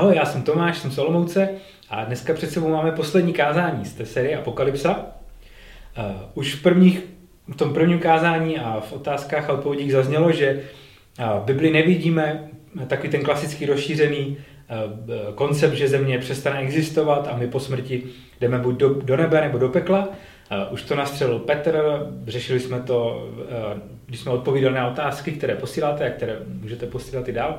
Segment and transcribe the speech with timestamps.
[0.00, 1.48] Ahoj, já jsem Tomáš, jsem Solomouce
[1.90, 5.06] a dneska před sebou máme poslední kázání z té série Apokalypsa.
[5.98, 6.04] Uh,
[6.34, 7.06] už v, prvních,
[7.48, 10.60] v tom prvním kázání a v otázkách a odpovědích zaznělo, že
[11.18, 12.48] uh, v Bibli nevidíme
[12.86, 18.02] takový ten klasický rozšířený uh, koncept, že země přestane existovat a my po smrti
[18.40, 20.08] jdeme buď do, do nebe nebo do pekla.
[20.70, 21.82] Už to nastřelil Petr,
[22.26, 23.28] řešili jsme to,
[24.06, 27.58] když jsme odpovídali na otázky, které posíláte a které můžete posílat i dál.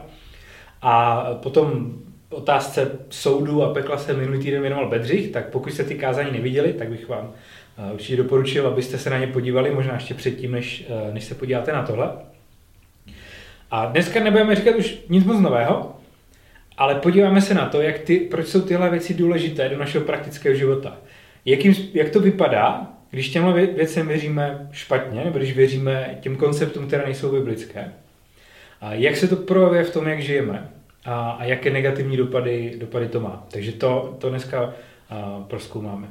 [0.82, 1.94] A potom
[2.31, 6.73] otázce soudu a pekla se minulý týden věnoval Bedřich, tak pokud jste ty kázání neviděli,
[6.73, 7.31] tak bych vám
[7.77, 11.35] eh, určitě doporučil, abyste se na ně podívali, možná ještě předtím, než, eh, než se
[11.35, 12.12] podíváte na tohle.
[13.71, 15.95] A dneska nebudeme říkat už nic moc nového,
[16.77, 20.55] ale podíváme se na to, jak ty, proč jsou tyhle věci důležité do našeho praktického
[20.55, 20.98] života.
[21.45, 27.04] Jakým, jak to vypadá, když těmhle věcem věříme špatně, nebo když věříme těm konceptům, které
[27.04, 27.91] nejsou biblické.
[28.82, 30.70] A jak se to projevuje v tom, jak žijeme
[31.05, 33.48] a, a jaké negativní dopady, dopady to má.
[33.52, 34.74] Takže to, to dneska
[35.10, 36.07] a, proskoumáme.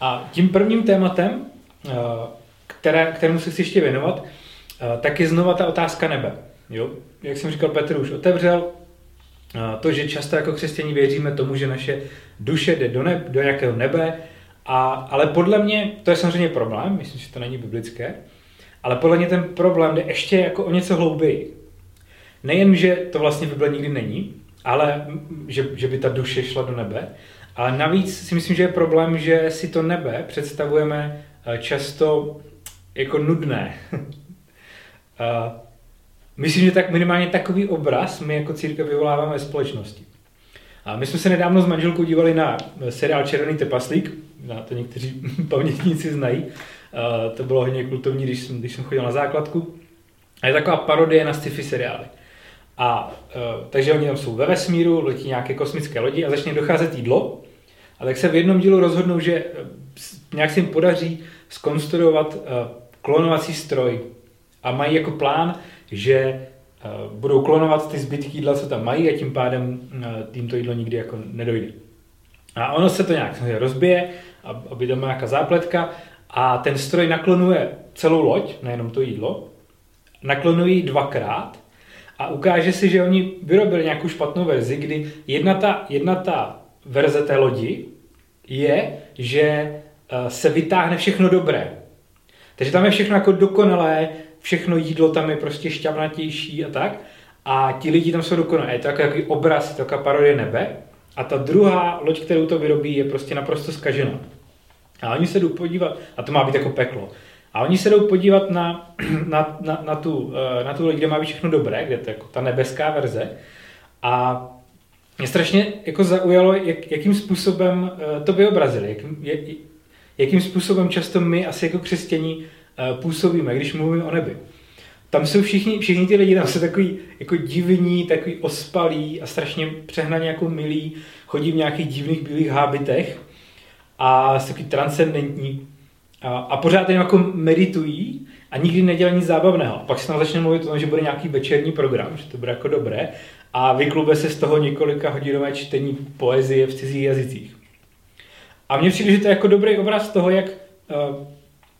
[0.00, 1.46] A tím prvním tématem,
[1.88, 2.28] a,
[2.66, 4.24] které, kterému se chci ještě věnovat,
[4.80, 6.32] a, tak je znova ta otázka nebe.
[6.70, 6.90] Jo?
[7.22, 8.70] Jak jsem říkal, Petr už otevřel,
[9.80, 12.02] to, že často jako křesťaní věříme tomu, že naše
[12.40, 14.18] duše jde do, nebe, do jakého nebe,
[14.66, 18.14] a, ale podle mě to je samozřejmě problém, myslím, že to není biblické,
[18.82, 21.59] ale podle mě ten problém jde ještě jako o něco hlouběji.
[22.42, 25.06] Nejen, že to vlastně v Bibli nikdy není, ale
[25.48, 27.08] že, že by ta duše šla do nebe,
[27.56, 32.36] ale navíc si myslím, že je problém, že si to nebe představujeme eh, často
[32.94, 33.74] jako nudné.
[36.36, 40.04] myslím, že tak minimálně takový obraz my jako církev vyvoláváme ve společnosti.
[40.84, 42.56] A my jsme se nedávno s manželkou dívali na
[42.90, 44.10] seriál Červený tepaslík,
[44.46, 46.44] na to někteří pamětníci znají.
[47.36, 49.74] To bylo hodně kultovní, když jsem, když jsem chodil na základku.
[50.42, 52.04] A je taková parodie na sci-fi seriály.
[52.80, 56.94] A uh, takže oni tam jsou ve vesmíru, letí nějaké kosmické lodi a začne docházet
[56.94, 57.40] jídlo.
[57.98, 59.44] A tak se v jednom dílu rozhodnou, že
[60.34, 62.40] nějak se jim podaří skonstruovat uh,
[63.02, 64.00] klonovací stroj.
[64.62, 65.58] A mají jako plán,
[65.90, 66.46] že
[66.84, 69.80] uh, budou klonovat ty zbytky jídla, co tam mají a tím pádem
[70.32, 71.72] tím to jídlo nikdy jako nedojde.
[72.56, 74.08] A ono se to nějak rozbije,
[74.70, 75.90] aby tam nějaká zápletka
[76.30, 79.48] a ten stroj naklonuje celou loď, nejenom to jídlo,
[80.22, 81.58] naklonuje ji dvakrát
[82.20, 87.22] a ukáže si, že oni vyrobili nějakou špatnou verzi, kdy jedna ta, jedna ta verze
[87.22, 87.84] té lodi
[88.48, 91.72] je, že eh, se vytáhne všechno dobré.
[92.56, 94.08] Takže tam je všechno jako dokonalé,
[94.38, 97.00] všechno jídlo tam je prostě šťavnatější a tak.
[97.44, 98.72] A ti lidi tam jsou dokonalé.
[98.72, 100.76] Je to takový obraz, je to taková parodie nebe.
[101.16, 104.20] A ta druhá loď, kterou to vyrobí, je prostě naprosto skažená.
[105.02, 107.08] A oni se jdou podívat, a to má být jako peklo.
[107.54, 108.94] A oni se jdou podívat na,
[109.26, 112.14] na, na, na, tu, eh, na tu kde má být všechno dobré, kde to je
[112.14, 113.30] jako ta nebeská verze.
[114.02, 114.46] A
[115.18, 119.66] mě strašně jako zaujalo, jak, jakým způsobem eh, to vyobrazili, jakým,
[120.18, 124.36] jakým způsobem často my asi jako křesťaní eh, působíme, když mluvíme o nebi.
[125.10, 129.66] Tam jsou všichni, všichni ty lidi, tam jsou takový jako divní, takový ospalí a strašně
[129.86, 130.94] přehnaně jako milí,
[131.26, 133.18] chodí v nějakých divných bílých hábitech
[133.98, 135.68] a jsou takový transcendentní
[136.22, 139.74] a, a pořád jen jako meditují a nikdy nedělají nic zábavného.
[139.74, 142.38] A pak se tam začne mluvit o tom, že bude nějaký večerní program, že to
[142.38, 143.08] bude jako dobré
[143.52, 147.56] a vyklube se z toho několika hodinové čtení poezie v cizích jazycích.
[148.68, 151.26] A mně přijde, že to je jako dobrý obraz toho, jak uh,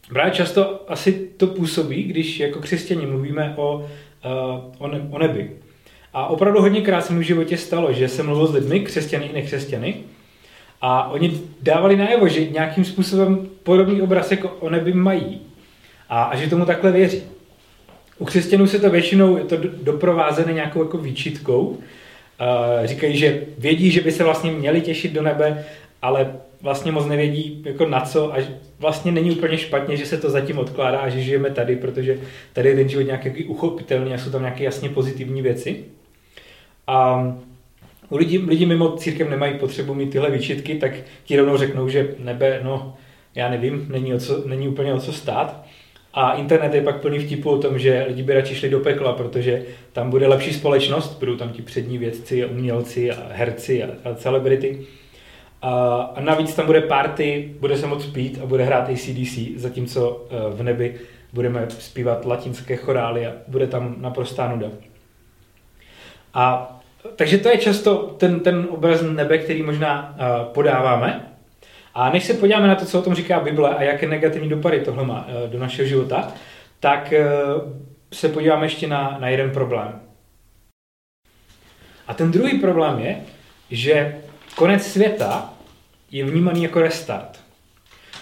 [0.09, 5.51] právě často asi to působí, když jako křesťani mluvíme o, uh, o, ne, o nebi.
[6.13, 9.33] A opravdu hodněkrát se mi v životě stalo, že jsem mluvil s lidmi, křesťany i
[9.33, 9.95] nekřesťany,
[10.81, 15.41] a oni dávali najevo, že nějakým způsobem podobný obraz jako o nebi mají.
[16.09, 17.23] A, a že tomu takhle věří.
[18.19, 21.67] U křesťanů se to většinou je to doprovázené nějakou jako výčitkou.
[21.67, 21.77] Uh,
[22.85, 25.65] říkají, že vědí, že by se vlastně měli těšit do nebe,
[26.03, 28.39] ale vlastně moc nevědí jako na co a
[28.79, 32.19] vlastně není úplně špatně, že se to zatím odkládá a že žijeme tady, protože
[32.53, 35.85] tady je ten život nějaký uchopitelný a jsou tam nějaké jasně pozitivní věci.
[36.87, 37.25] A
[38.11, 40.93] u lidí, lidi mimo církev nemají potřebu mít tyhle výčitky, tak
[41.25, 42.95] ti rovnou řeknou, že nebe, no,
[43.35, 45.65] já nevím, není, o co, není úplně o co stát.
[46.15, 49.13] A internet je pak plný vtipu o tom, že lidi by radši šli do pekla,
[49.13, 49.63] protože
[49.93, 54.87] tam bude lepší společnost, budou tam ti přední vědci umělci a herci a, a celebrity.
[55.63, 60.27] A, a navíc tam bude party, bude se moc pít a bude hrát ACDC, zatímco
[60.31, 60.95] eh, v nebi
[61.33, 64.69] budeme zpívat latinské chorály a bude tam naprostá nuda.
[66.35, 66.80] A
[67.17, 71.27] takže to je často ten, ten obraz nebe, který možná uh, podáváme.
[71.95, 74.81] A než se podíváme na to, co o tom říká Bible a jaké negativní dopady
[74.81, 76.33] tohle má uh, do našeho života,
[76.81, 77.73] tak uh,
[78.13, 80.01] se podíváme ještě na, na jeden problém.
[82.07, 83.17] A ten druhý problém je,
[83.71, 84.17] že
[84.55, 85.55] konec světa
[86.11, 87.41] je vnímaný jako restart.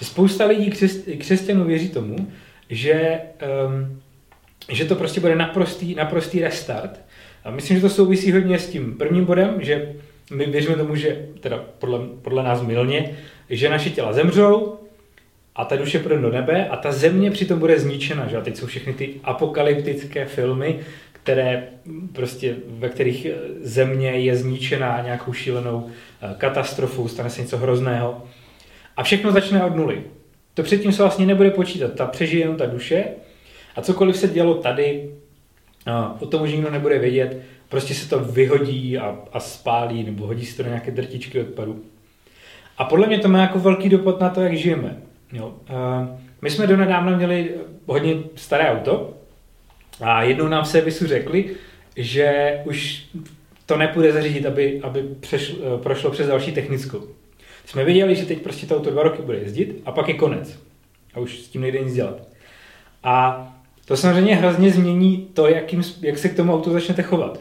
[0.02, 0.70] Spousta lidí,
[1.18, 2.32] křesťanů, věří tomu,
[2.70, 3.20] že,
[3.66, 4.02] um,
[4.68, 7.00] že to prostě bude naprostý, naprostý restart.
[7.44, 9.94] A myslím, že to souvisí hodně s tím prvním bodem, že
[10.34, 13.16] my věříme tomu, že teda podle, podle nás milně,
[13.50, 14.78] že naše těla zemřou
[15.56, 18.28] a ta duše půjde do nebe a ta země přitom bude zničena.
[18.28, 18.36] Že?
[18.36, 20.80] A teď jsou všechny ty apokalyptické filmy,
[21.12, 21.68] které
[22.12, 23.26] prostě, ve kterých
[23.60, 28.22] země je zničená nějakou šílenou eh, katastrofou, stane se něco hrozného.
[28.96, 30.02] A všechno začne od nuly.
[30.54, 31.94] To předtím se vlastně nebude počítat.
[31.94, 33.04] Ta přežije jenom ta duše
[33.76, 35.10] a cokoliv se dělo tady,
[36.20, 40.46] o tom už nikdo nebude vědět, prostě se to vyhodí a, a spálí nebo hodí
[40.46, 41.84] se to do nějaké drtičky odpadu.
[42.78, 44.96] A podle mě to má jako velký dopad na to, jak žijeme.
[45.32, 45.54] Jo.
[46.42, 47.54] My jsme donedávna měli
[47.86, 49.14] hodně staré auto
[50.00, 51.50] a jednou nám v servisu řekli,
[51.96, 53.06] že už
[53.66, 57.02] to nepůjde zařídit, aby, aby přešlo, prošlo přes další technickou.
[57.64, 60.58] Jsme věděli, že teď prostě to auto dva roky bude jezdit a pak je konec.
[61.14, 62.20] A už s tím nejde nic dělat.
[63.02, 63.46] A
[63.88, 67.40] to samozřejmě hrozně změní to, jakým, jak se k tomu autu začnete chovat.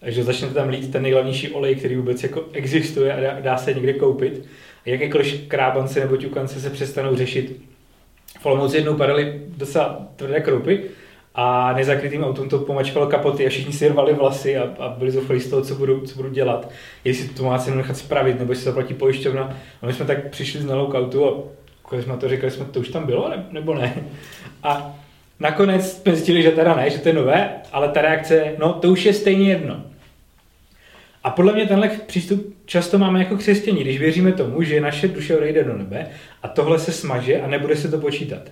[0.00, 3.74] Takže začnete tam lít ten nejhlavnější olej, který vůbec jako existuje a dá, dá se
[3.74, 4.46] někde koupit.
[4.86, 7.62] A jakékoliv krábance nebo ťukance se přestanou řešit.
[8.40, 10.82] V Olomouci jednou padaly docela tvrdé kroupy
[11.34, 15.40] a nezakrytým autům to pomačkalo kapoty a všichni si rvali vlasy a, a byli zoufalí
[15.40, 16.70] z toho, co budu, co budu dělat.
[17.04, 19.56] Jestli to má cenu nechat spravit, nebo jestli zaplatí pojišťovna.
[19.82, 21.32] A my jsme tak přišli z k autu a
[21.90, 24.04] když jsme to říkali, jsme, to už tam bylo, nebo ne.
[24.62, 24.98] A
[25.42, 28.88] nakonec jsme zjistili, že teda ne, že to je nové, ale ta reakce, no to
[28.88, 29.84] už je stejně jedno.
[31.24, 35.36] A podle mě tenhle přístup často máme jako křesťaní, když věříme tomu, že naše duše
[35.36, 36.06] odejde do nebe
[36.42, 38.42] a tohle se smaže a nebude se to počítat.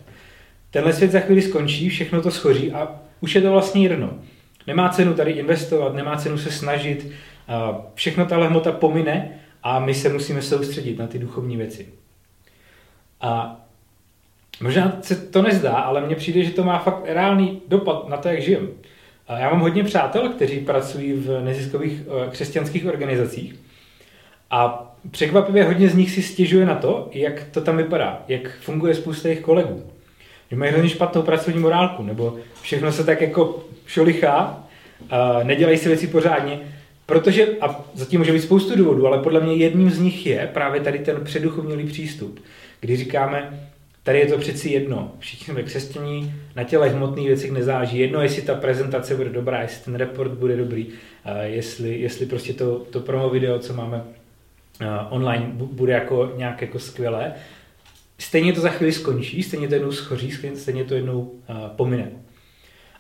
[0.71, 4.19] Tenhle svět za chvíli skončí, všechno to schoří a už je to vlastně jedno.
[4.67, 7.13] Nemá cenu tady investovat, nemá cenu se snažit,
[7.95, 11.89] všechno ta hmota pomine a my se musíme soustředit na ty duchovní věci.
[13.21, 13.61] A
[14.61, 18.29] možná se to nezdá, ale mně přijde, že to má fakt reálný dopad na to,
[18.29, 18.69] jak žijem.
[19.39, 23.55] Já mám hodně přátel, kteří pracují v neziskových eh, křesťanských organizacích
[24.51, 28.95] a překvapivě hodně z nich si stěžuje na to, jak to tam vypadá, jak funguje
[28.95, 29.83] spousta jejich kolegů.
[30.51, 34.65] Že mají hrozně špatnou pracovní morálku, nebo všechno se tak jako šolichá,
[35.43, 36.61] nedělají si věci pořádně,
[37.07, 40.81] protože, a zatím může být spoustu důvodů, ale podle mě jedním z nich je právě
[40.81, 42.41] tady ten předuchovnělý přístup,
[42.81, 43.70] kdy říkáme,
[44.11, 45.13] Tady je to přeci jedno.
[45.19, 47.99] Všichni jsme křesťaní, na těle hmotných věcech nezáleží.
[47.99, 50.87] Jedno, jestli ta prezentace bude dobrá, jestli ten report bude dobrý,
[51.43, 54.05] jestli, jestli prostě to, to promo video, co máme
[55.11, 57.33] online, bude jako nějak jako skvělé.
[58.19, 61.35] Stejně to za chvíli skončí, stejně to jednou schoří, stejně to jednou
[61.77, 62.11] pomine.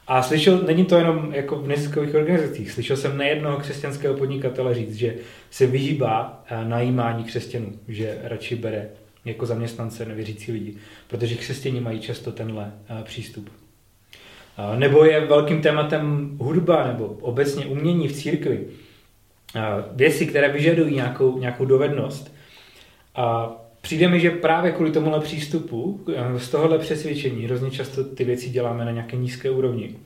[0.06, 4.94] A slyšel, není to jenom jako v neziskových organizacích, slyšel jsem nejednoho křesťanského podnikatele říct,
[4.94, 5.14] že
[5.50, 8.88] se vyhýbá najímání křesťanů, že radši bere
[9.24, 10.76] jako zaměstnance nevěřící lidi,
[11.08, 13.50] protože křesťané mají často tenhle uh, přístup.
[14.58, 18.58] Uh, nebo je velkým tématem hudba nebo obecně umění v církvi.
[18.58, 19.62] Uh,
[19.92, 22.34] věci, které vyžadují nějakou, nějakou dovednost.
[23.14, 26.00] A přijde mi, že právě kvůli tomuhle přístupu,
[26.36, 29.96] z tohohle přesvědčení, hrozně často ty věci děláme na nějaké nízké úrovni.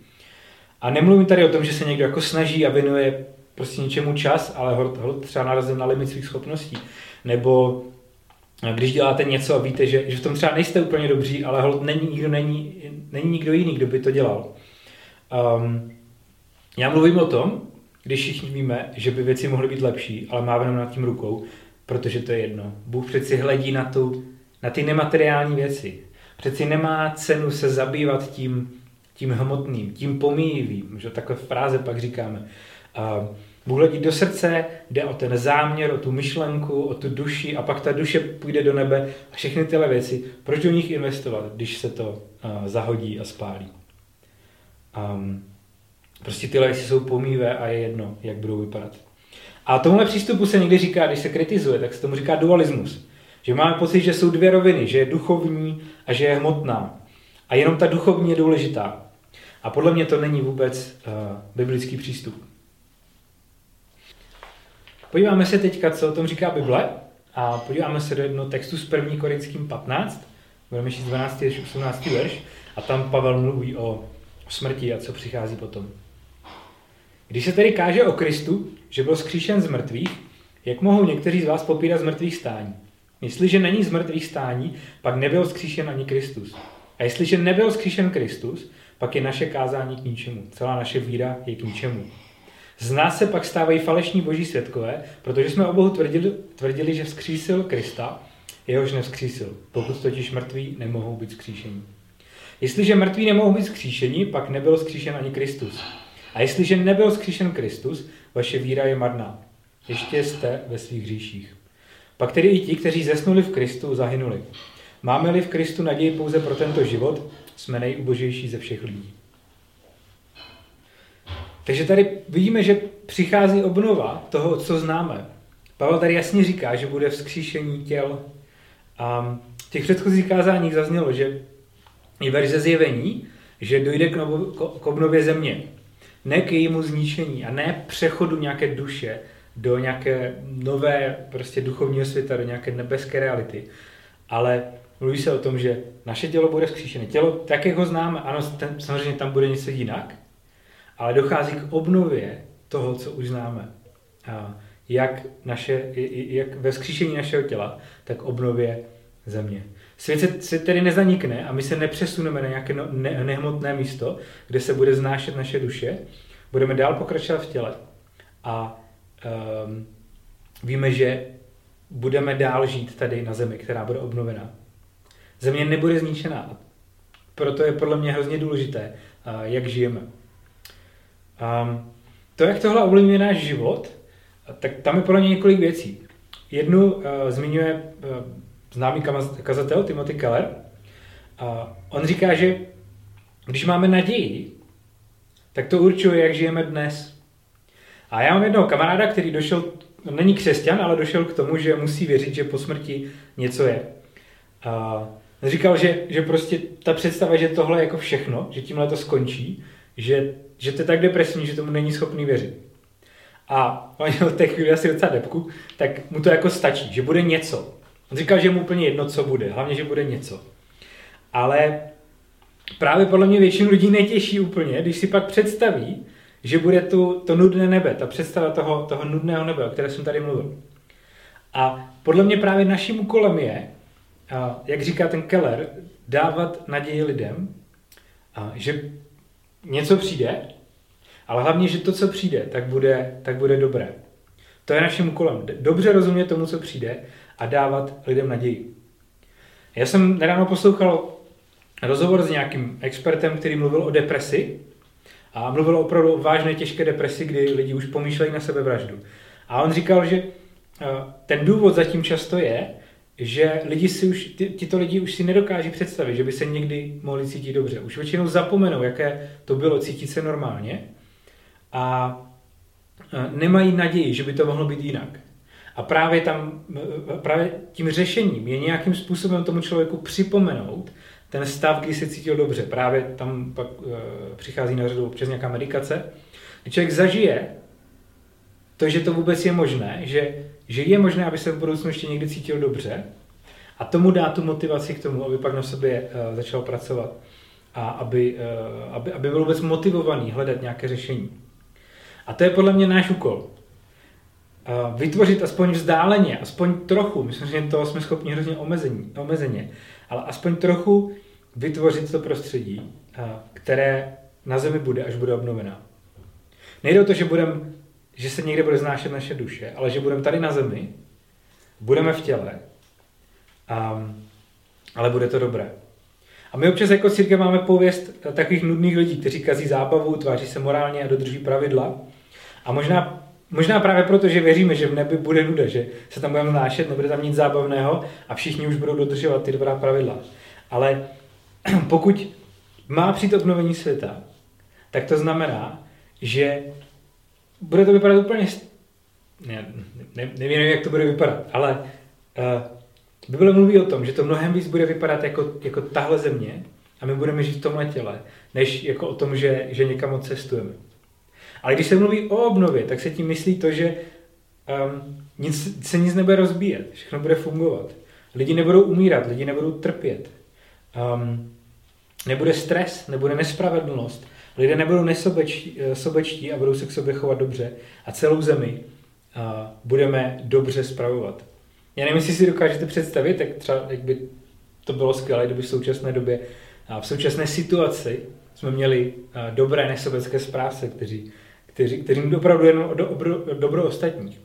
[0.80, 4.52] A nemluvím tady o tom, že se někdo jako snaží a věnuje prostě něčemu čas,
[4.56, 6.78] ale hod, hod třeba narazil na limit svých schopností.
[7.24, 7.82] Nebo
[8.72, 11.82] když děláte něco a víte, že, že v tom třeba nejste úplně dobří, ale hold,
[11.82, 12.74] není, nikdo, není,
[13.12, 14.52] není nikdo jiný, kdo by to dělal.
[15.56, 15.92] Um,
[16.76, 17.62] já mluvím o tom,
[18.02, 21.44] když všichni víme, že by věci mohly být lepší, ale máme nad tím rukou,
[21.86, 22.72] protože to je jedno.
[22.86, 24.24] Bůh přeci hledí na, tu,
[24.62, 26.00] na ty nemateriální věci.
[26.36, 28.70] Přeci nemá cenu se zabývat tím,
[29.14, 32.48] tím hmotným, tím pomíjivým, že v fráze pak říkáme.
[32.98, 37.56] Uh, Bůh hledí do srdce, jde o ten záměr, o tu myšlenku, o tu duši
[37.56, 40.24] a pak ta duše půjde do nebe a všechny tyhle věci.
[40.44, 42.08] Proč do nich investovat, když se to
[42.44, 43.68] uh, zahodí a spálí?
[45.14, 45.44] Um,
[46.22, 48.96] prostě tyhle věci jsou pomívé a je jedno, jak budou vypadat.
[49.66, 53.08] A tomuhle přístupu se někdy říká, když se kritizuje, tak se tomu říká dualismus.
[53.42, 57.00] Že máme pocit, že jsou dvě roviny, že je duchovní a že je hmotná.
[57.48, 59.06] A jenom ta duchovní je důležitá.
[59.62, 61.12] A podle mě to není vůbec uh,
[61.56, 62.53] biblický přístup.
[65.14, 66.88] Podíváme se teďka, co o tom říká Bible
[67.34, 69.16] a podíváme se do jednoho textu z 1.
[69.16, 70.28] Korinským 15,
[70.70, 71.42] budeme číst 12.
[71.42, 72.06] až 18.
[72.06, 72.38] verš
[72.76, 74.04] a tam Pavel mluví o
[74.48, 75.88] smrti a co přichází potom.
[77.28, 80.10] Když se tedy káže o Kristu, že byl skříšen z mrtvých,
[80.64, 82.74] jak mohou někteří z vás popírat z mrtvých stání?
[83.20, 86.56] Jestliže není z mrtvých stání, pak nebyl skříšen ani Kristus.
[86.98, 90.42] A jestliže nebyl skříšen Kristus, pak je naše kázání k ničemu.
[90.50, 92.04] Celá naše víra je k ničemu.
[92.78, 97.04] Z nás se pak stávají falešní boží světkové, protože jsme o Bohu tvrdili, tvrdili, že
[97.04, 98.22] vzkřísil Krista,
[98.66, 101.82] jehož nevzkřísil, pokud totiž mrtví nemohou být vzkříšení.
[102.60, 105.80] Jestliže mrtví nemohou být vzkříšení, pak nebyl vzkříšen ani Kristus.
[106.34, 109.42] A jestliže nebyl vzkříšen Kristus, vaše víra je marná.
[109.88, 111.56] Ještě jste ve svých hříších.
[112.16, 114.42] Pak tedy i ti, kteří zesnuli v Kristu, zahynuli.
[115.02, 119.12] Máme-li v Kristu naději pouze pro tento život, jsme nejubožejší ze všech lidí.
[121.64, 125.26] Takže tady vidíme, že přichází obnova toho, co známe.
[125.76, 128.18] Pavel tady jasně říká, že bude vzkříšení těl.
[128.98, 131.40] A v těch předchozích kázáních zaznělo, že
[132.20, 133.26] i verze zjevení,
[133.60, 134.38] že dojde k, novo,
[134.78, 135.62] k obnově země.
[136.24, 139.18] Ne k jejímu zničení a ne přechodu nějaké duše
[139.56, 143.64] do nějaké nové prostě duchovního světa, do nějaké nebeské reality.
[144.28, 144.62] Ale
[145.00, 147.06] mluví se o tom, že naše tělo bude vzkříšené.
[147.06, 150.14] Tělo, tak jak ho známe, ano, ten, samozřejmě tam bude něco jinak,
[150.98, 153.68] ale dochází k obnově toho, co už známe.
[154.26, 154.58] A
[154.88, 158.78] jak, naše, jak ve vzkříšení našeho těla, tak obnově
[159.26, 159.64] země.
[159.96, 164.18] Svět, se, svět tedy nezanikne a my se nepřesuneme na nějaké no, ne, nehmotné místo,
[164.46, 165.98] kde se bude znášet naše duše.
[166.52, 167.74] Budeme dál pokračovat v těle.
[168.44, 168.80] A
[169.66, 169.86] um,
[170.64, 171.26] víme, že
[171.90, 174.50] budeme dál žít tady na zemi, která bude obnovena.
[175.40, 176.60] Země nebude zničená.
[177.34, 178.92] Proto je podle mě hrozně důležité,
[179.26, 180.00] uh, jak žijeme.
[181.42, 181.92] Um,
[182.36, 183.90] to, jak tohle ovlivňuje náš život,
[184.58, 186.00] tak tam je podle mě několik věcí.
[186.50, 188.16] Jednu uh, zmiňuje uh,
[188.72, 189.02] známý
[189.42, 190.48] kazatel Timothy Keller.
[191.38, 192.58] A on říká, že
[193.46, 194.56] když máme naději,
[195.52, 197.14] tak to určuje, jak žijeme dnes.
[198.10, 199.64] A já mám jednoho kamaráda, který došel,
[200.10, 203.82] není křesťan, ale došel k tomu, že musí věřit, že po smrti něco je.
[204.64, 205.04] A
[205.42, 209.64] říkal, že, že prostě ta představa, že tohle je jako všechno, že tímhle to skončí,
[209.96, 212.54] že, že to je tak depresivní, že tomu není schopný věřit.
[213.48, 217.22] A on měl té chvíli asi docela depku, tak mu to jako stačí, že bude
[217.22, 217.74] něco.
[218.12, 220.42] On říkal, že mu úplně jedno, co bude, hlavně, že bude něco.
[221.32, 221.80] Ale
[222.78, 226.06] právě podle mě většinu lidí netěší úplně, když si pak představí,
[226.44, 230.04] že bude tu, to nudné nebe, ta představa toho, toho nudného nebe, o které jsem
[230.04, 230.58] tady mluvil.
[231.54, 233.70] A podle mě právě naším úkolem je,
[234.66, 235.68] jak říká ten Keller,
[236.08, 237.54] dávat naději lidem,
[238.54, 238.82] že
[239.64, 240.36] něco přijde,
[241.28, 243.88] ale hlavně, že to, co přijde, tak bude, tak bude dobré.
[244.64, 245.46] To je naším úkolem.
[245.60, 246.96] Dobře rozumět tomu, co přijde
[247.38, 248.74] a dávat lidem naději.
[249.76, 251.12] Já jsem nedávno poslouchal
[251.82, 254.60] rozhovor s nějakým expertem, který mluvil o depresi
[255.34, 259.00] a mluvil opravdu o vážné těžké depresi, kdy lidi už pomýšlejí na sebevraždu.
[259.48, 260.86] A on říkal, že eh,
[261.26, 262.74] ten důvod zatím často je,
[263.18, 267.00] že lidi si už, ty, tyto lidi už si nedokáží představit, že by se někdy
[267.02, 267.80] mohli cítit dobře.
[267.80, 270.84] Už většinou zapomenou, jaké to bylo cítit se normálně
[271.72, 272.16] a
[273.12, 275.20] eh, nemají naději, že by to mohlo být jinak.
[275.76, 276.64] A právě, tam,
[277.22, 280.92] právě tím řešením je nějakým způsobem tomu člověku připomenout
[281.30, 282.62] ten stav, kdy se cítil dobře.
[282.62, 283.66] Právě tam pak
[284.36, 286.04] přichází na řadu občas nějaká medikace.
[286.62, 287.48] Když člověk zažije
[288.76, 290.34] to, že to vůbec je možné, že,
[290.68, 293.04] že je možné, aby se v budoucnu ještě někdy cítil dobře
[293.78, 297.12] a tomu dá tu motivaci k tomu, aby pak na sobě uh, začal pracovat
[297.74, 301.30] a aby, uh, aby, aby byl vůbec motivovaný hledat nějaké řešení.
[302.26, 303.50] A to je podle mě náš úkol
[304.96, 309.70] vytvořit aspoň vzdáleně, aspoň trochu, myslím, že toho jsme schopni hrozně omezení, omezeně,
[310.10, 311.12] ale aspoň trochu
[311.56, 312.92] vytvořit to prostředí,
[313.52, 314.16] které
[314.46, 315.82] na zemi bude, až bude obnovená.
[316.84, 317.74] Nejde o to, že, budem,
[318.14, 320.88] že se někde bude znášet naše duše, ale že budeme tady na zemi,
[321.80, 322.58] budeme v těle,
[323.92, 324.24] um,
[324.94, 325.70] ale bude to dobré.
[326.52, 330.58] A my občas jako církev máme pověst takových nudných lidí, kteří kazí zábavu, tváří se
[330.58, 332.00] morálně a dodrží pravidla.
[332.64, 336.30] A možná Možná právě proto, že věříme, že v nebi bude nuda, že se tam
[336.30, 340.18] budeme nášet, nebude tam nic zábavného a všichni už budou dodržovat ty dobrá pravidla.
[340.70, 341.08] Ale
[341.88, 342.28] pokud
[342.88, 344.20] má přijít obnovení světa,
[344.90, 345.82] tak to znamená,
[346.22, 346.62] že
[347.68, 348.48] bude to vypadat úplně...
[349.46, 349.74] Ne,
[350.16, 351.78] ne, nevím, jak to bude vypadat, ale
[352.38, 352.62] uh,
[353.28, 356.64] Bible mluví o tom, že to mnohem víc bude vypadat jako, jako tahle země
[357.00, 358.20] a my budeme žít v tomhle těle,
[358.54, 360.70] než jako o tom, že, že někam odcestujeme.
[361.62, 363.94] Ale když se mluví o obnově, tak se tím myslí to, že
[364.86, 367.92] um, nic, se nic nebude rozbíjet, všechno bude fungovat.
[368.34, 370.30] Lidi nebudou umírat, lidi nebudou trpět.
[371.14, 371.52] Um,
[372.26, 374.26] nebude stres, nebude nespravedlnost.
[374.58, 377.72] Lidé nebudou nesobečtí eh, sobečtí a budou se k sobě chovat dobře.
[378.06, 378.80] A celou zemi
[379.36, 379.42] uh,
[379.84, 381.44] budeme dobře spravovat.
[381.96, 384.18] Já nevím, jestli si dokážete představit, jak třeba jak by
[384.84, 386.40] to bylo skvělé, kdyby v současné době,
[387.00, 388.20] v současné situaci
[388.54, 389.12] jsme měli
[389.50, 391.32] dobré nesobecké správce, kteří
[391.74, 394.38] kteří, kteří opravdu jenom do, o dobro ostatních.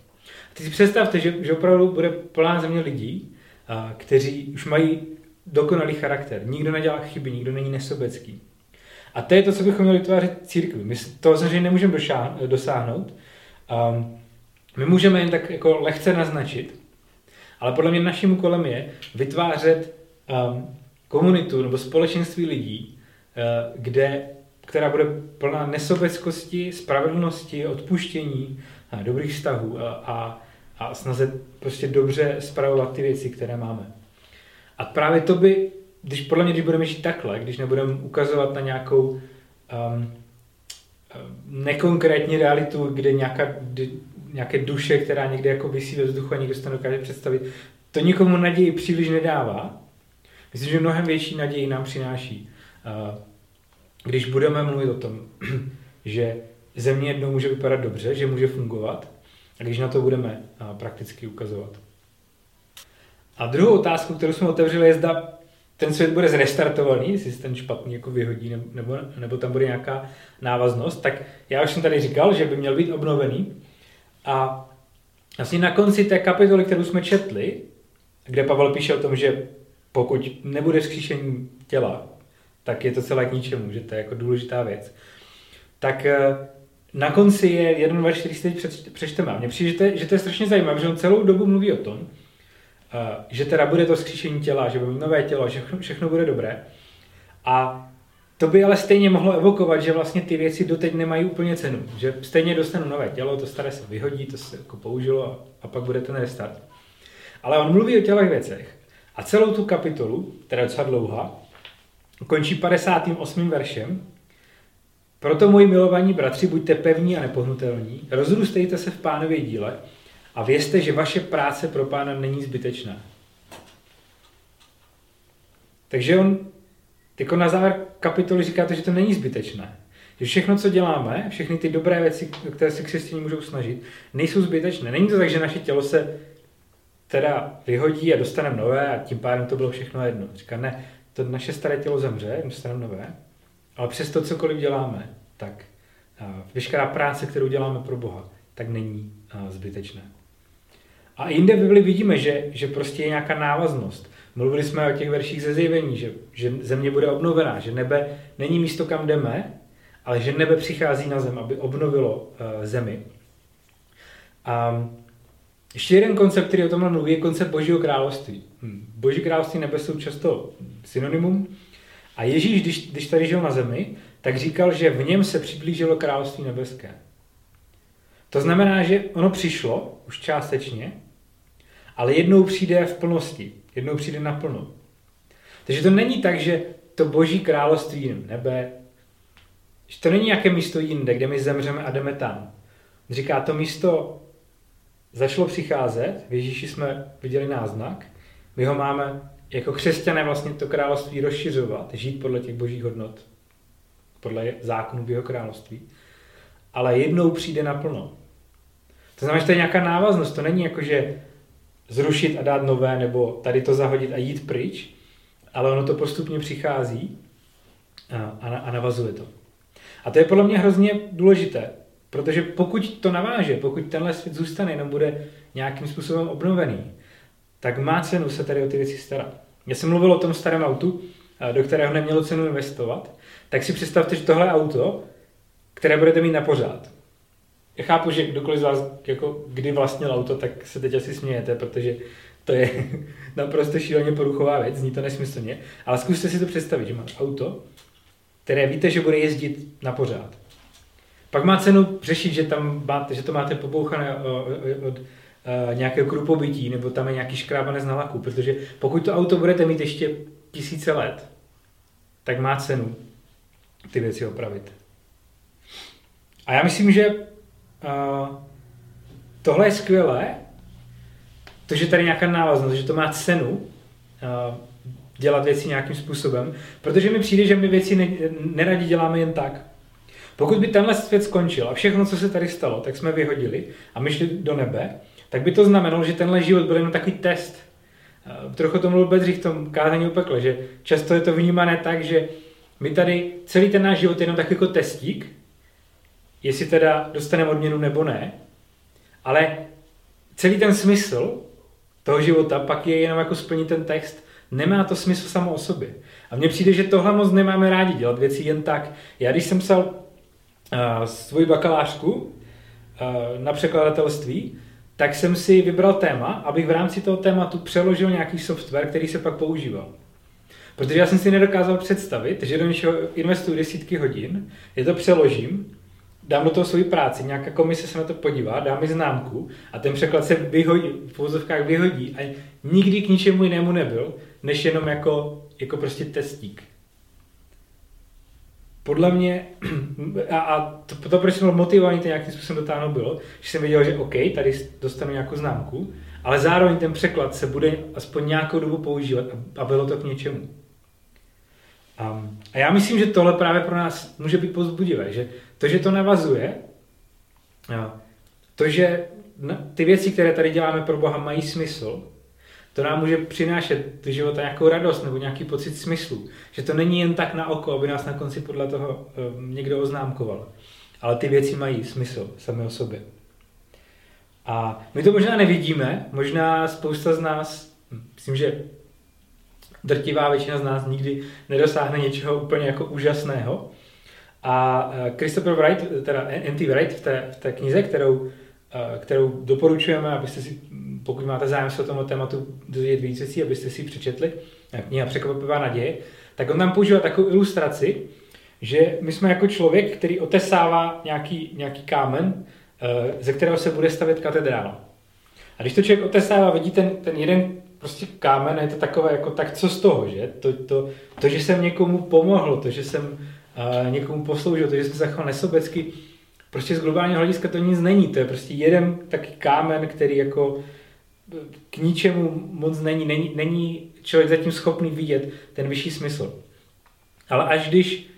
[0.51, 3.35] A teď si představte, že, že opravdu bude plná země lidí,
[3.67, 5.01] a, kteří už mají
[5.45, 6.41] dokonalý charakter.
[6.45, 8.41] Nikdo nedělá chyby, nikdo není nesobecký.
[9.13, 10.83] A to je to, co bychom měli vytvářet církvi.
[10.83, 11.97] My toho samozřejmě nemůžeme
[12.45, 13.13] dosáhnout.
[13.93, 14.19] Um,
[14.77, 16.79] my můžeme jen tak jako lehce naznačit,
[17.59, 19.95] ale podle mě naším úkolem je vytvářet
[20.51, 20.75] um,
[21.07, 22.97] komunitu nebo společenství lidí,
[23.37, 24.21] uh, kde,
[24.65, 25.05] která bude
[25.37, 28.59] plná nesobeckosti, spravedlnosti, odpuštění,
[28.91, 30.41] a dobrých vztahů a, a,
[30.79, 33.91] a snaze prostě dobře spravovat ty věci, které máme.
[34.77, 38.61] A právě to by, když podle mě, když budeme žít takhle, když nebudeme ukazovat na
[38.61, 40.13] nějakou um,
[41.45, 43.89] nekonkrétní realitu, kde nějaká, kdy,
[44.33, 47.41] nějaké duše, která někde jako vysí ve vzduchu a někdo si to dokáže představit,
[47.91, 49.81] to nikomu naději příliš nedává.
[50.53, 52.49] Myslím, že mnohem větší naději nám přináší,
[52.85, 53.17] uh,
[54.03, 55.21] když budeme mluvit o tom,
[56.05, 56.35] že
[56.75, 59.11] země jednou může vypadat dobře, že může fungovat,
[59.59, 61.79] a když na to budeme uh, prakticky ukazovat.
[63.37, 65.38] A druhou otázku, kterou jsme otevřeli, je zda
[65.79, 70.09] ten svět bude zrestartovaný, jestli se ten špatný jako vyhodí, nebo, nebo tam bude nějaká
[70.41, 73.53] návaznost, tak já už jsem tady říkal, že by měl být obnovený.
[74.25, 74.69] A
[75.37, 77.61] vlastně na konci té kapitoly, kterou jsme četli,
[78.25, 79.47] kde Pavel píše o tom, že
[79.91, 82.07] pokud nebude vzkříšení těla,
[82.63, 84.95] tak je to celé k ničemu, že to je jako důležitá věc.
[85.79, 86.37] Tak eh,
[86.93, 89.31] na konci je 1, 2, 4, teď přečteme.
[89.31, 91.45] A mně přijde, že to, je, že to je strašně zajímavé, že on celou dobu
[91.45, 92.07] mluví o tom,
[93.29, 96.63] že teda bude to zkříšení těla, že bude nové tělo, že všechno, všechno bude dobré.
[97.45, 97.85] A
[98.37, 101.83] to by ale stejně mohlo evokovat, že vlastně ty věci doteď nemají úplně cenu.
[101.97, 105.83] Že stejně dostanu nové tělo, to staré se vyhodí, to se jako použilo a, pak
[105.83, 106.63] bude ten restart.
[107.43, 108.77] Ale on mluví o tělech věcech.
[109.15, 111.39] A celou tu kapitolu, která je docela dlouhá,
[112.27, 113.49] končí 58.
[113.49, 114.01] veršem.
[115.19, 119.79] Proto, moji milovaní bratři, buďte pevní a nepohnutelní, rozrůstejte se v pánově díle,
[120.39, 123.01] a vězte, že vaše práce pro pána není zbytečná.
[125.87, 126.39] Takže on
[127.19, 129.75] jako na závěr kapitoly říká to, že to není zbytečné.
[130.19, 134.91] Že všechno, co děláme, všechny ty dobré věci, které se křesťané můžou snažit, nejsou zbytečné.
[134.91, 136.19] Není to tak, že naše tělo se
[137.07, 140.27] teda vyhodí a dostaneme nové a tím pádem to bylo všechno jedno.
[140.33, 143.15] Říká, ne, to naše staré tělo zemře, dostaneme nové,
[143.77, 145.65] ale přesto cokoliv děláme, tak
[146.53, 149.13] veškerá práce, kterou děláme pro Boha, tak není
[149.49, 150.01] zbytečné.
[151.19, 154.11] A jinde v Bibli vidíme, že, že prostě je nějaká návaznost.
[154.35, 158.59] Mluvili jsme o těch verších ze zjevení, že, že země bude obnovená, že nebe není
[158.59, 159.53] místo, kam jdeme,
[160.05, 162.99] ale že nebe přichází na zem, aby obnovilo uh, zemi.
[164.45, 164.87] A
[165.73, 168.43] ještě jeden koncept, který o tomhle mluví, je koncept Božího království.
[168.61, 168.93] Hm.
[168.95, 170.49] Boží království nebe jsou často
[170.85, 171.47] synonymum.
[172.17, 173.89] A Ježíš, když, když tady žil na zemi,
[174.21, 176.91] tak říkal, že v něm se přiblížilo království nebeské.
[178.29, 180.93] To znamená, že ono přišlo už částečně,
[181.99, 184.71] ale jednou přijde v plnosti, jednou přijde naplno.
[185.65, 186.61] Takže to není tak, že
[186.95, 188.71] to boží království nebe,
[189.87, 192.51] že to není nějaké místo jinde, kde my zemřeme a jdeme tam.
[193.09, 194.21] Říká, to místo
[195.13, 198.05] začalo přicházet, v Ježíši jsme viděli náznak,
[198.55, 203.25] my ho máme jako křesťané vlastně to království rozšiřovat, žít podle těch božích hodnot,
[204.19, 205.81] podle zákonů jeho království,
[206.73, 208.17] ale jednou přijde naplno.
[209.15, 211.21] To znamená, že to je nějaká návaznost, to není jako, že
[211.89, 214.89] zrušit a dát nové, nebo tady to zahodit a jít pryč,
[215.53, 217.17] ale ono to postupně přichází
[218.09, 219.23] a, a, navazuje to.
[220.05, 221.69] A to je podle mě hrozně důležité,
[222.09, 225.25] protože pokud to naváže, pokud tenhle svět zůstane, jenom bude
[225.55, 226.91] nějakým způsobem obnovený,
[227.59, 229.37] tak má cenu se tady o ty věci starat.
[229.67, 231.01] Já jsem mluvil o tom starém autu,
[231.51, 233.11] do kterého nemělo cenu investovat,
[233.49, 235.03] tak si představte, že tohle auto,
[235.73, 236.89] které budete mít na pořád,
[237.79, 241.55] já chápu, že kdokoliv z vás jako kdy vlastnil auto, tak se teď asi smějete,
[241.55, 241.95] protože
[242.43, 242.69] to je
[243.35, 247.63] naprosto šíleně poruchová věc, zní to nesmyslně, ale zkuste si to představit, že máte auto,
[248.43, 250.37] které víte, že bude jezdit na pořád.
[251.29, 254.15] Pak má cenu řešit, že, tam máte, že to máte pobouchané
[254.87, 255.01] od,
[255.73, 259.79] nějakého krupobytí, nebo tam je nějaký škrábanec na laku, protože pokud to auto budete mít
[259.79, 260.15] ještě
[260.51, 261.29] tisíce let,
[262.23, 262.95] tak má cenu
[263.91, 264.71] ty věci opravit.
[266.45, 267.28] A já myslím, že
[269.41, 270.35] Tohle je skvělé,
[271.65, 274.55] to, že tady nějaká návaznost, že to má cenu uh,
[275.17, 278.07] dělat věci nějakým způsobem, protože mi přijde, že my věci ne,
[278.55, 279.61] neradi děláme jen tak.
[280.35, 283.63] Pokud by tenhle svět skončil a všechno, co se tady stalo, tak jsme vyhodili
[283.95, 284.89] a my šli do nebe,
[285.29, 287.59] tak by to znamenalo, že tenhle život byl jenom takový test.
[288.45, 291.77] Uh, trochu to mluvil Bedřich v tom kázání o pekle, že často je to vnímané
[291.77, 292.27] tak, že
[292.79, 295.38] my tady celý ten náš život je jenom takový jako testík,
[296.43, 298.31] jestli teda dostaneme odměnu nebo ne,
[299.25, 299.57] ale
[300.35, 301.41] celý ten smysl
[302.03, 304.23] toho života pak je jenom jako splnit ten text.
[304.51, 305.89] Nemá to smysl samo o sobě.
[306.31, 308.91] A mně přijde, že tohle moc nemáme rádi dělat věci jen tak.
[309.19, 312.29] Já když jsem psal uh, svoji bakalářku uh,
[313.37, 314.57] na překladatelství,
[314.95, 319.19] tak jsem si vybral téma, abych v rámci toho tématu přeložil nějaký software, který se
[319.19, 319.89] pak používal.
[320.75, 325.78] Protože já jsem si nedokázal představit, že do něčeho investuju desítky hodin, je to přeložím,
[326.23, 329.79] dám do toho svoji práci, nějaká komise se na to podívá, dá mi známku a
[329.79, 334.87] ten překlad se vyhodí, v úzovkách vyhodí a nikdy k ničemu jinému nebyl, než jenom
[334.87, 336.63] jako, jako prostě testík.
[338.83, 339.45] Podle mě,
[340.29, 343.61] a, a to, to proč jsem byl motivovaný to nějakým způsobem dotáhnout bylo, že jsem
[343.61, 348.59] věděl, že OK, tady dostanu nějakou známku, ale zároveň ten překlad se bude aspoň nějakou
[348.59, 350.49] dobu používat a, a bylo to k něčemu.
[351.99, 355.79] Um, a já myslím, že tohle právě pro nás může být pozbudivé, že to, že
[355.79, 356.55] to navazuje,
[358.55, 359.05] to, že
[359.73, 362.03] ty věci, které tady děláme pro Boha, mají smysl,
[362.73, 366.29] to nám může přinášet do života nějakou radost nebo nějaký pocit smyslu.
[366.51, 369.79] Že to není jen tak na oko, aby nás na konci podle toho um, někdo
[369.79, 370.47] oznámkoval.
[371.01, 373.01] Ale ty věci mají smysl sami o sobě.
[374.45, 377.73] A my to možná nevidíme, možná spousta z nás,
[378.15, 378.63] myslím, že
[379.83, 383.71] drtivá většina z nás nikdy nedosáhne něčeho úplně jako úžasného.
[384.43, 386.67] A eh, Christopher Wright, teda N.T.
[386.67, 388.31] Wright v té, v té knize, kterou,
[388.73, 390.59] eh, kterou doporučujeme, abyste si,
[391.03, 394.31] pokud máte zájem se o tomto tématu dozvědět víc věcí, abyste si ji přečetli,
[394.73, 395.97] eh, kniha Překvapivá naděje,
[396.35, 398.01] tak on tam používá takovou ilustraci,
[398.61, 402.45] že my jsme jako člověk, který otesává nějaký, nějaký kámen,
[403.19, 404.81] ze kterého se bude stavět katedrála.
[405.59, 409.29] A když to člověk otesává, vidí ten, ten jeden prostě kámen, je to takové jako,
[409.29, 410.33] tak co z toho, že?
[410.39, 410.89] To, to,
[411.21, 414.97] to že jsem někomu pomohl, to, že jsem uh, někomu posloužil, to, že jsem se
[414.97, 415.85] zachoval nesobecky,
[416.49, 420.63] prostě z globálního hlediska to nic není, to je prostě jeden taky kámen, který jako
[421.69, 426.33] k ničemu moc není, není, není člověk zatím schopný vidět ten vyšší smysl.
[427.29, 428.09] Ale až když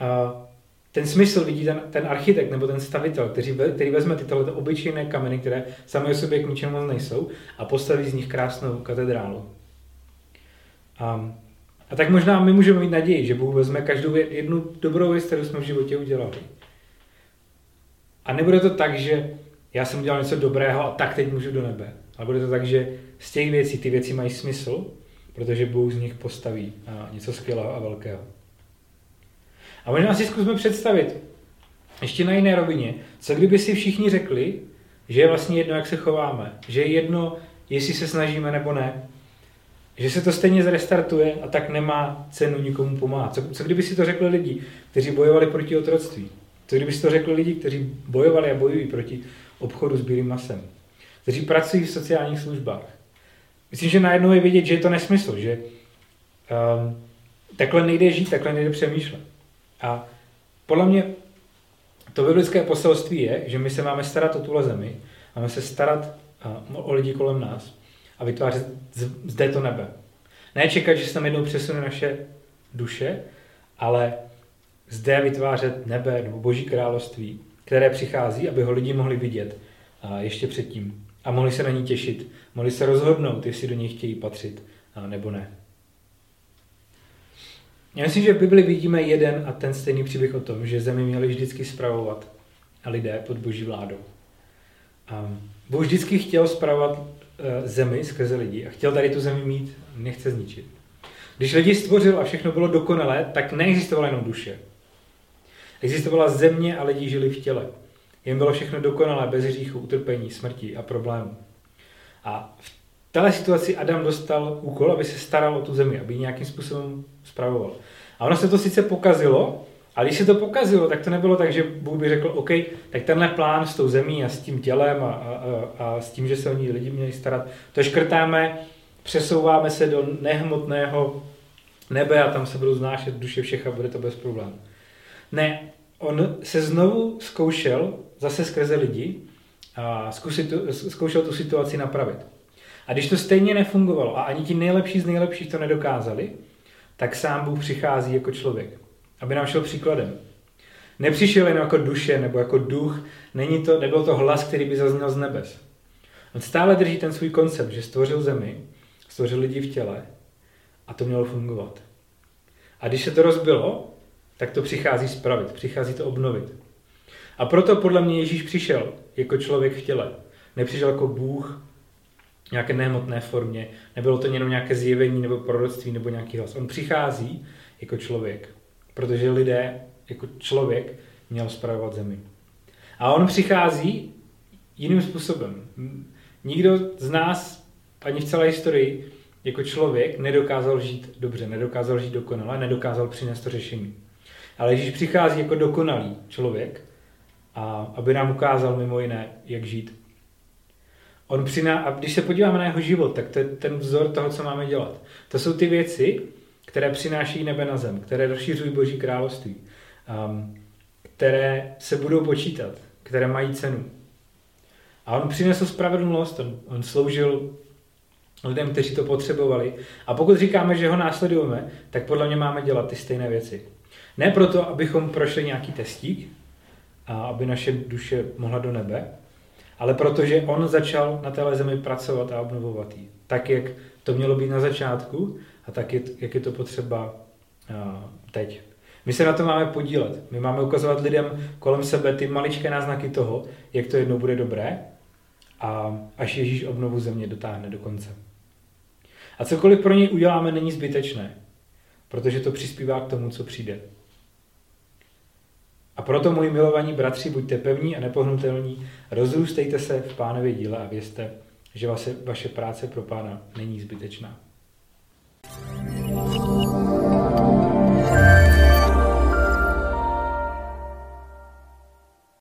[0.00, 0.49] uh,
[0.92, 5.38] ten smysl vidí ten, ten architekt nebo ten stavitel, který, který vezme tyto obyčejné kameny,
[5.38, 9.50] které sami o sobě k ničemu nejsou, a postaví z nich krásnou katedrálu.
[10.98, 11.34] A,
[11.90, 15.44] a tak možná my můžeme mít naději, že Bůh vezme každou jednu dobrou věc, kterou
[15.44, 16.38] jsme v životě udělali.
[18.24, 19.30] A nebude to tak, že
[19.74, 21.92] já jsem udělal něco dobrého a tak teď můžu do nebe.
[22.16, 24.86] Ale bude to tak, že z těch věcí ty věci mají smysl,
[25.32, 26.72] protože Bůh z nich postaví
[27.12, 28.20] něco skvělého a velkého.
[29.84, 31.16] A možná si zkusme představit,
[32.02, 34.60] ještě na jiné rovině, co kdyby si všichni řekli,
[35.08, 37.36] že je vlastně jedno, jak se chováme, že je jedno,
[37.70, 39.08] jestli se snažíme nebo ne,
[39.96, 43.34] že se to stejně zrestartuje a tak nemá cenu nikomu pomáhat.
[43.34, 46.28] Co, co kdyby si to řekli lidi, kteří bojovali proti otroctví?
[46.66, 49.20] Co kdyby si to řekli lidi, kteří bojovali a bojují proti
[49.58, 50.62] obchodu s bílým masem?
[51.22, 52.82] Kteří pracují v sociálních službách?
[53.70, 57.06] Myslím, že najednou je vidět, že je to nesmysl, že um,
[57.56, 59.20] takhle nejde žít, takhle nejde přemýšlet.
[59.82, 60.06] A
[60.66, 61.14] podle mě
[62.12, 64.96] to biblické poselství je, že my se máme starat o tuhle zemi,
[65.36, 66.08] máme se starat
[66.72, 67.74] o lidi kolem nás
[68.18, 68.66] a vytvářet
[69.24, 69.88] zde to nebe.
[70.54, 72.18] Ne čekat, že se tam jednou přesune naše
[72.74, 73.22] duše,
[73.78, 74.14] ale
[74.88, 79.58] zde vytvářet nebe nebo boží království, které přichází, aby ho lidi mohli vidět
[80.18, 84.14] ještě předtím a mohli se na ní těšit, mohli se rozhodnout, jestli do něj chtějí
[84.14, 84.62] patřit
[85.06, 85.50] nebo ne.
[88.00, 91.02] Já myslím, že v Bibli vidíme jeden a ten stejný příběh o tom, že zemi
[91.02, 92.32] měli vždycky spravovat
[92.84, 93.96] a lidé pod boží vládou.
[95.08, 95.30] A
[95.70, 97.02] Bůh vždycky chtěl spravovat
[97.38, 100.64] eh, zemi skrze lidi a chtěl tady tu zemi mít, nechce zničit.
[101.38, 104.58] Když lidi stvořil a všechno bylo dokonalé, tak neexistovala jenom duše.
[105.80, 107.66] Existovala země a lidi žili v těle.
[108.24, 111.36] Jen bylo všechno dokonalé, bez hříchu, utrpení, smrti a problémů.
[112.24, 112.79] A v
[113.12, 117.04] této situaci Adam dostal úkol, aby se staral o tu zemi, aby ji nějakým způsobem
[117.24, 117.72] spravoval.
[118.18, 119.64] A ono se to sice pokazilo,
[119.96, 122.50] ale když se to pokazilo, tak to nebylo tak, že Bůh by řekl, OK,
[122.90, 126.28] tak tenhle plán s tou zemí a s tím tělem a, a, a s tím,
[126.28, 128.58] že se o ní lidi měli starat, to škrtáme,
[129.02, 131.22] přesouváme se do nehmotného
[131.90, 134.58] nebe a tam se budou znášet duše všech a bude to bez problémů.
[135.32, 139.20] Ne, on se znovu zkoušel, zase skrze lidi,
[139.76, 142.26] a zkusit, zkoušel tu situaci napravit.
[142.90, 146.30] A když to stejně nefungovalo a ani ti nejlepší z nejlepších to nedokázali,
[146.96, 148.78] tak sám Bůh přichází jako člověk,
[149.20, 150.18] aby nám šel příkladem.
[150.98, 153.00] Nepřišel jen jako duše nebo jako duch,
[153.34, 155.60] není to, nebyl to hlas, který by zazněl z nebes.
[156.34, 158.60] On stále drží ten svůj koncept, že stvořil zemi,
[159.08, 160.06] stvořil lidi v těle
[160.86, 161.82] a to mělo fungovat.
[162.80, 163.94] A když se to rozbilo,
[164.36, 166.54] tak to přichází spravit, přichází to obnovit.
[167.38, 170.10] A proto podle mě Ježíš přišel jako člověk v těle.
[170.56, 171.69] Nepřišel jako Bůh
[172.52, 176.56] nějaké nehmotné formě, nebylo to jenom nějaké zjevení nebo proroctví nebo nějaký hlas.
[176.56, 177.46] On přichází
[177.80, 178.48] jako člověk,
[178.94, 180.94] protože lidé jako člověk
[181.30, 182.18] měl spravovat zemi.
[182.98, 184.14] A on přichází
[184.76, 185.68] jiným způsobem.
[186.44, 187.68] Nikdo z nás
[188.02, 189.12] ani v celé historii
[189.44, 193.94] jako člověk nedokázal žít dobře, nedokázal žít dokonale, nedokázal přinést to řešení.
[194.58, 196.84] Ale Ježíš přichází jako dokonalý člověk,
[197.54, 199.99] a aby nám ukázal mimo jiné, jak žít.
[201.30, 204.30] On přiná, a když se podíváme na jeho život, tak to je ten vzor toho,
[204.30, 204.94] co máme dělat.
[205.28, 206.22] To jsou ty věci,
[206.66, 209.56] které přináší nebe na zem, které rozšířují Boží království,
[210.26, 210.54] um,
[211.02, 213.84] které se budou počítat, které mají cenu.
[215.06, 217.50] A on přinesl spravedlnost, on, on sloužil
[218.44, 219.74] lidem, kteří to potřebovali.
[220.06, 223.62] A pokud říkáme, že ho následujeme, tak podle mě máme dělat ty stejné věci.
[224.18, 226.28] Ne proto, abychom prošli nějaký testík,
[227.06, 229.08] a aby naše duše mohla do nebe,
[229.80, 233.10] ale protože on začal na téhle zemi pracovat a obnovovat ji.
[233.26, 233.64] Tak, jak
[234.02, 237.14] to mělo být na začátku a tak, jak je to potřeba
[238.30, 238.60] teď.
[239.06, 240.30] My se na to máme podílet.
[240.30, 244.78] My máme ukazovat lidem kolem sebe ty maličké náznaky toho, jak to jednou bude dobré
[245.60, 248.10] a až Ježíš obnovu země dotáhne do konce.
[249.38, 251.34] A cokoliv pro něj uděláme, není zbytečné,
[252.08, 253.80] protože to přispívá k tomu, co přijde.
[256.00, 260.86] A proto, moji milovaní bratři, buďte pevní a nepohnutelní, rozrůstejte se v pánově díle a
[260.86, 261.30] vězte,
[261.74, 264.40] že vaše, vaše práce pro pána není zbytečná.
[265.42, 266.69] thank you